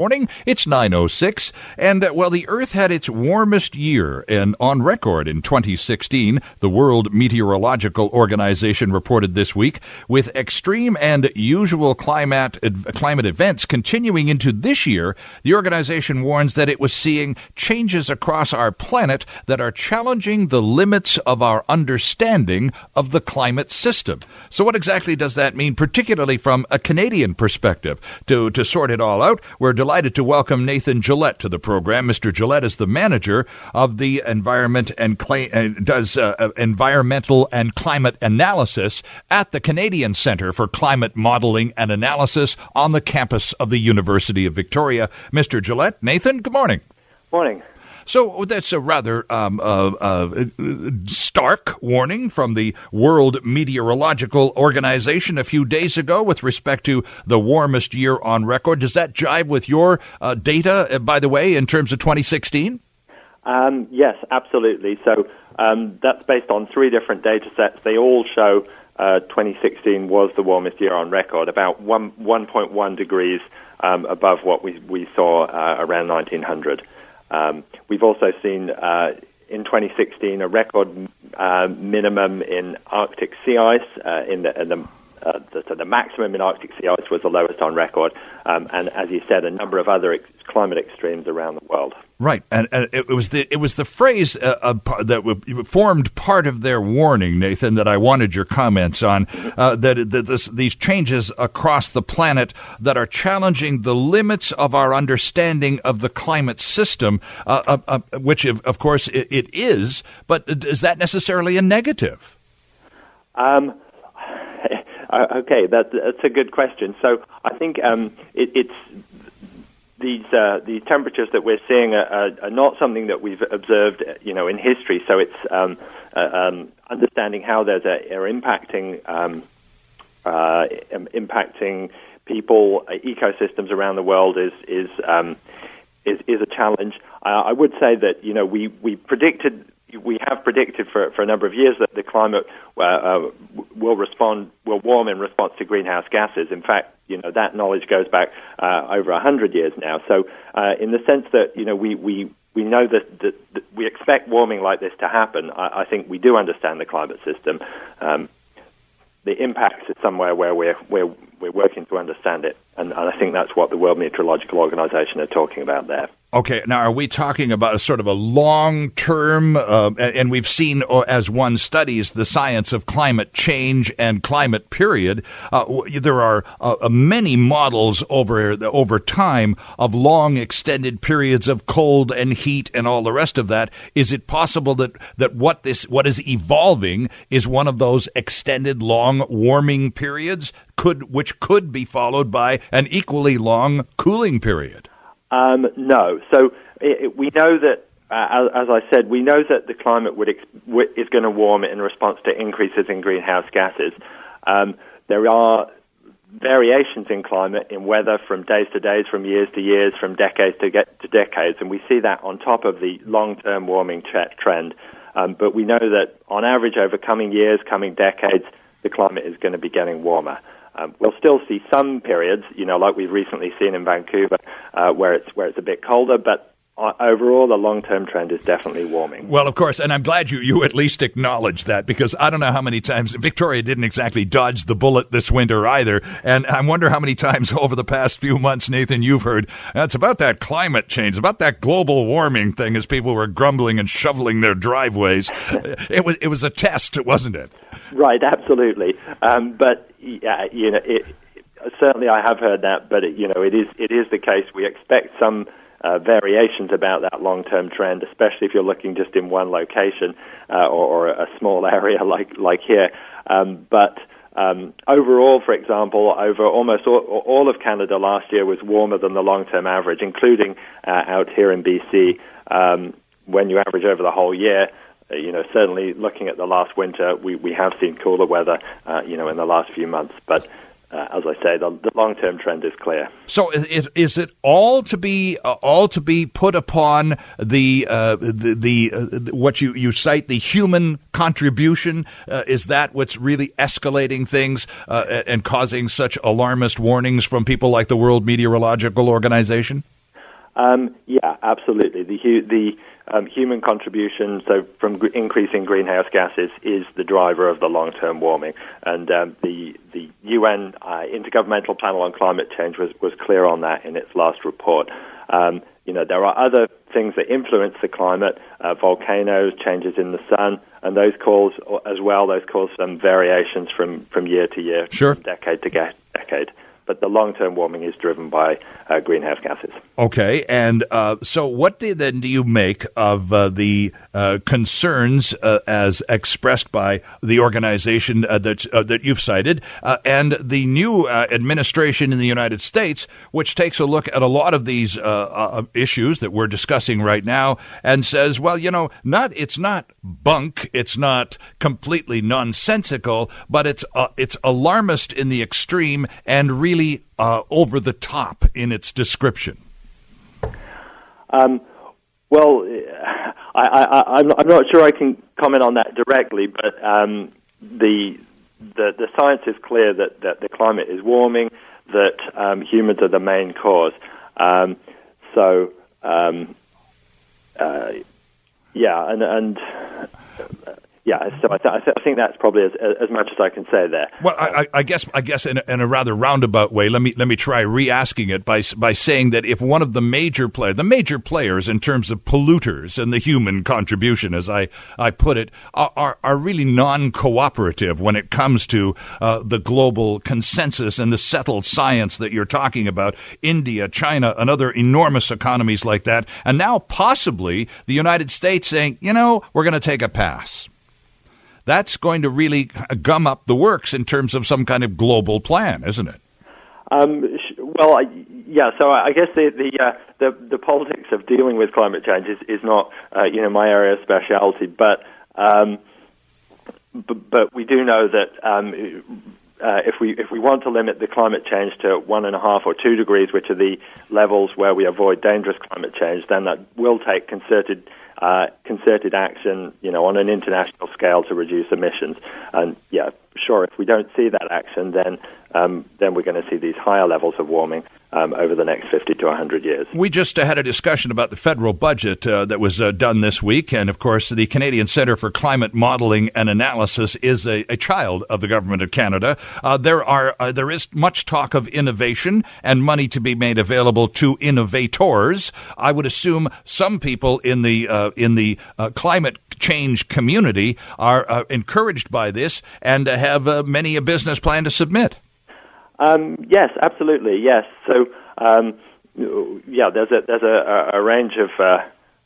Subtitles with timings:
[0.00, 5.26] Morning, it's 906, and uh, well, the Earth had its warmest year and on record
[5.26, 12.58] in 2016, the World Meteorological Organization reported this week, with extreme and usual climate,
[12.94, 18.54] climate events continuing into this year, the organization warns that it was seeing changes across
[18.54, 24.20] our planet that are challenging the limits of our understanding of the climate system.
[24.48, 28.00] So what exactly does that mean, particularly from a Canadian perspective?
[28.28, 32.06] To, to sort it all out, we're delighted to welcome Nathan Gillett to the program.
[32.06, 32.30] Mr.
[32.30, 38.18] Gillett is the manager of the environment and uh, does uh, uh, environmental and climate
[38.20, 43.78] analysis at the Canadian Centre for Climate Modeling and Analysis on the campus of the
[43.78, 45.08] University of Victoria.
[45.32, 45.58] Mr.
[45.62, 46.82] Gillett, Nathan, good morning.
[47.32, 47.62] Morning.
[48.08, 50.44] So that's a rather um, uh, uh,
[51.04, 57.38] stark warning from the World Meteorological Organization a few days ago with respect to the
[57.38, 58.78] warmest year on record.
[58.78, 62.80] Does that jive with your uh, data, uh, by the way, in terms of 2016?
[63.44, 64.98] Um, yes, absolutely.
[65.04, 67.82] So um, that's based on three different data sets.
[67.82, 68.66] They all show
[68.98, 73.42] uh, 2016 was the warmest year on record, about 1, 1.1 degrees
[73.80, 76.86] um, above what we, we saw uh, around 1900.
[77.30, 79.14] Um, we've also seen uh,
[79.48, 83.80] in 2016 a record uh, minimum in Arctic sea ice.
[84.04, 84.88] Uh, in the, in the,
[85.22, 88.12] uh, the, the maximum in Arctic sea ice was the lowest on record,
[88.46, 91.94] um, and as you said, a number of other ex- climate extremes around the world.
[92.20, 96.48] Right, and, and, it was the it was the phrase uh, uh, that formed part
[96.48, 99.28] of their warning, Nathan, that I wanted your comments on.
[99.56, 104.74] Uh, that, that this, these changes across the planet that are challenging the limits of
[104.74, 109.48] our understanding of the climate system, uh, uh, uh which of, of course it, it
[109.52, 110.02] is.
[110.26, 112.36] But is that necessarily a negative?
[113.36, 113.74] Um,
[115.12, 116.96] okay, that, that's a good question.
[117.00, 118.74] So I think um, it, it's
[120.00, 124.04] these uh, these temperatures that we're seeing are, are, are, not something that we've observed,
[124.22, 125.02] you know, in history.
[125.08, 125.76] So it's um,
[126.16, 129.42] uh, um, understanding how those are, are impacting um,
[130.24, 131.90] uh, impacting
[132.26, 135.36] people, ecosystems around the world is is um,
[136.04, 136.94] is, is, a challenge.
[137.22, 139.64] I would say that you know we we predicted
[140.02, 143.30] we have predicted for, for a number of years that the climate uh, uh,
[143.78, 146.48] will respond, will warm in response to greenhouse gases.
[146.50, 148.28] In fact, you know that knowledge goes back
[148.58, 150.00] uh, over hundred years now.
[150.06, 150.24] So,
[150.54, 153.86] uh, in the sense that you know we we we know that, that, that, we
[153.86, 155.50] expect warming like this to happen.
[155.50, 157.60] I, I think we do understand the climate system.
[158.00, 158.28] Um,
[159.24, 163.18] the impacts is somewhere where we're we're we're working to understand it, and, and I
[163.18, 166.08] think that's what the World Meteorological Organization are talking about there.
[166.30, 170.46] Okay, now are we talking about a sort of a long term, uh, and we've
[170.46, 175.24] seen uh, as one studies the science of climate change and climate period.
[175.50, 175.64] Uh,
[175.98, 182.12] there are uh, uh, many models over over time of long extended periods of cold
[182.12, 183.70] and heat and all the rest of that.
[183.94, 188.82] Is it possible that that what this what is evolving is one of those extended
[188.82, 194.88] long warming periods could which could be followed by an equally long cooling period?
[195.30, 196.20] Um, no.
[196.32, 199.74] So it, it, we know that, uh, as, as, I said, we know that the
[199.74, 200.44] climate ex-
[200.96, 203.92] is going to warm in response to increases in greenhouse gases.
[204.46, 204.76] Um,
[205.08, 205.70] there are
[206.32, 210.56] variations in climate, in weather, from days to days, from years to years, from decades
[210.60, 214.02] to, to decades, and we see that on top of the long-term warming
[214.38, 214.74] trend.
[215.14, 218.44] Um, but we know that on average, over coming years, coming decades,
[218.82, 220.38] the climate is going to be getting warmer.
[220.78, 224.36] Um, we'll still see some periods, you know, like we've recently seen in Vancouver,
[224.74, 228.40] uh, where it's where it's a bit colder, but overall, the long term trend is
[228.42, 229.28] definitely warming.
[229.28, 232.40] Well, of course, and I'm glad you, you at least acknowledge that because I don't
[232.40, 236.00] know how many times Victoria didn't exactly dodge the bullet this winter either.
[236.22, 239.94] And I wonder how many times over the past few months, Nathan, you've heard it's
[239.94, 244.40] about that climate change, about that global warming thing as people were grumbling and shoveling
[244.40, 245.30] their driveways.
[245.90, 247.50] it, was, it was a test, wasn't it?
[247.92, 248.94] Right, absolutely.
[249.22, 251.04] Um, but, yeah, you know, it,
[251.80, 254.44] certainly I have heard that, but, it, you know, it is, it is the case.
[254.54, 255.46] We expect some
[255.82, 260.14] uh, variations about that long-term trend, especially if you're looking just in one location
[260.50, 262.90] uh, or, or, a small area like like here.
[263.26, 263.98] Um, but
[264.36, 269.14] um, overall, for example, over almost all, all, of Canada last year was warmer than
[269.14, 270.54] the long-term average, including
[270.86, 272.18] uh, out here in BC.
[272.50, 272.94] Um,
[273.26, 274.68] when you average over the whole year,
[275.10, 278.58] uh, you know, certainly looking at the last winter, we, we have seen cooler weather,
[278.86, 280.14] uh, you know, in the last few months.
[280.26, 280.48] But
[280.90, 283.10] uh, as I say, the, the long term trend is clear.
[283.26, 288.16] So, is, is it all to be uh, all to be put upon the uh,
[288.16, 292.06] the, the uh, what you, you cite the human contribution?
[292.26, 297.68] Uh, is that what's really escalating things uh, and causing such alarmist warnings from people
[297.68, 299.84] like the World Meteorological Organization?
[300.58, 302.02] Um, yeah, absolutely.
[302.02, 302.76] The the
[303.06, 308.54] um, human contribution, so from increasing greenhouse gases, is the driver of the long-term warming.
[308.82, 313.60] And um, the the UN uh, Intergovernmental Panel on Climate Change was was clear on
[313.60, 314.90] that in its last report.
[315.30, 320.12] Um, you know, there are other things that influence the climate, uh, volcanoes, changes in
[320.12, 321.52] the sun, and those cause
[321.86, 322.26] as well.
[322.26, 325.14] Those cause some variations from from year to year, sure.
[325.14, 325.70] decade to
[326.14, 326.50] decade
[326.88, 328.58] but the long term warming is driven by
[328.88, 329.70] uh, greenhouse gases.
[329.98, 335.34] Okay, and uh, so what do, then do you make of uh, the uh, concerns
[335.42, 339.62] uh, as expressed by the organization uh, that that you've cited,
[340.04, 344.54] and the new administration in the United States, which takes a look at a lot
[344.54, 344.98] of these
[345.74, 350.70] issues that we're discussing right now, and says, well, you know, not it's not bunk,
[350.72, 353.84] it's not completely nonsensical, but it's
[354.16, 359.58] it's alarmist in the extreme and really really uh, over the top in its description?
[361.30, 361.60] Um,
[362.30, 362.66] well,
[363.54, 367.30] I, am not sure I can comment on that directly, but um,
[367.60, 368.18] the,
[368.60, 371.50] the, the science is clear that, that the climate is warming,
[371.92, 373.92] that um, humans are the main cause.
[374.36, 374.76] Um,
[375.34, 375.72] so,
[376.02, 376.54] um,
[377.58, 377.92] uh,
[378.74, 379.58] yeah, and, and
[381.08, 383.48] yeah, so I, th- I, th- I, think that's probably as, as, much as I
[383.48, 384.10] can say there.
[384.22, 387.14] Well, I, I guess I guess in a, in a, rather roundabout way, let me
[387.16, 390.74] let me try re-asking it by by saying that if one of the major play
[390.74, 394.68] the major players in terms of polluters and the human contribution, as I
[394.98, 400.20] I put it, are are, are really non-cooperative when it comes to uh, the global
[400.20, 403.16] consensus and the settled science that you're talking about.
[403.40, 408.98] India, China, and other enormous economies like that, and now possibly the United States saying,
[409.00, 410.68] you know, we're going to take a pass
[411.68, 412.70] that's going to really
[413.02, 416.20] gum up the works in terms of some kind of global plan, isn't it?
[416.90, 418.02] Um, well, I,
[418.46, 418.70] yeah.
[418.80, 422.38] So I guess the the, uh, the, the politics of dealing with climate change is,
[422.48, 425.04] is not uh, you know my area of specialty, but
[425.34, 425.78] um,
[426.94, 430.98] but, but we do know that um, uh, if we if we want to limit
[430.98, 433.76] the climate change to one and a half or two degrees, which are the
[434.08, 437.88] levels where we avoid dangerous climate change, then that will take concerted
[438.20, 442.16] uh, concerted action, you know, on an international scale to reduce emissions.
[442.52, 443.10] And yeah,
[443.46, 445.18] sure, if we don't see that action, then
[445.54, 447.82] um, then we're going to see these higher levels of warming
[448.12, 449.86] um, over the next 50 to 100 years.
[449.92, 453.20] We just uh, had a discussion about the federal budget uh, that was uh, done
[453.20, 453.72] this week.
[453.72, 458.24] And of course, the Canadian Centre for Climate Modeling and Analysis is a, a child
[458.30, 459.36] of the Government of Canada.
[459.62, 463.58] Uh, there, are, uh, there is much talk of innovation and money to be made
[463.58, 465.52] available to innovators.
[465.76, 468.58] I would assume some people in the, uh, in the
[468.94, 473.27] climate change community are encouraged by this and have
[473.66, 475.18] many a business plan to submit.
[475.98, 477.40] Um, yes, absolutely.
[477.42, 477.64] Yes.
[477.90, 478.06] So,
[478.38, 478.74] um,
[479.66, 481.78] yeah, there's a there's a, a range of uh,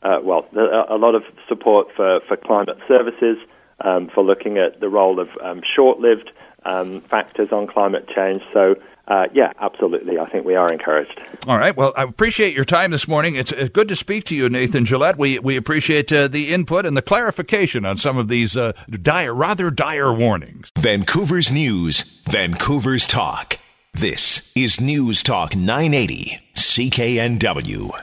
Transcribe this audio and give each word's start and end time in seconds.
uh, 0.03 0.19
well, 0.21 0.45
a, 0.55 0.97
lot 0.97 1.15
of 1.15 1.23
support 1.47 1.87
for 1.95 2.19
for 2.27 2.37
climate 2.37 2.77
services, 2.87 3.37
um, 3.81 4.09
for 4.13 4.23
looking 4.23 4.57
at 4.57 4.79
the 4.79 4.89
role 4.89 5.19
of 5.19 5.29
um, 5.41 5.61
short-lived 5.75 6.29
um, 6.65 7.01
factors 7.01 7.51
on 7.51 7.67
climate 7.67 8.07
change. 8.13 8.41
So 8.53 8.75
uh, 9.07 9.25
yeah, 9.33 9.51
absolutely. 9.59 10.17
I 10.17 10.29
think 10.29 10.45
we 10.45 10.55
are 10.55 10.71
encouraged. 10.71 11.19
All 11.45 11.57
right. 11.57 11.75
Well, 11.75 11.93
I 11.97 12.03
appreciate 12.03 12.55
your 12.55 12.63
time 12.63 12.91
this 12.91 13.07
morning. 13.07 13.35
It's, 13.35 13.51
it's 13.51 13.69
good 13.69 13.89
to 13.89 13.95
speak 13.95 14.23
to 14.25 14.35
you, 14.35 14.47
Nathan 14.49 14.85
Gillett. 14.85 15.17
We 15.17 15.39
we 15.39 15.57
appreciate 15.57 16.11
uh, 16.13 16.29
the 16.29 16.53
input 16.53 16.85
and 16.85 16.95
the 16.95 17.01
clarification 17.01 17.85
on 17.85 17.97
some 17.97 18.17
of 18.17 18.29
these 18.29 18.55
uh, 18.55 18.71
dire, 18.89 19.33
rather 19.33 19.69
dire 19.69 20.13
warnings. 20.13 20.71
Vancouver's 20.77 21.51
news, 21.51 22.23
Vancouver's 22.29 23.05
talk. 23.05 23.57
This 23.93 24.55
is 24.55 24.81
News 24.81 25.21
Talk 25.21 25.55
980, 25.55 26.39
CKNW. 26.55 27.91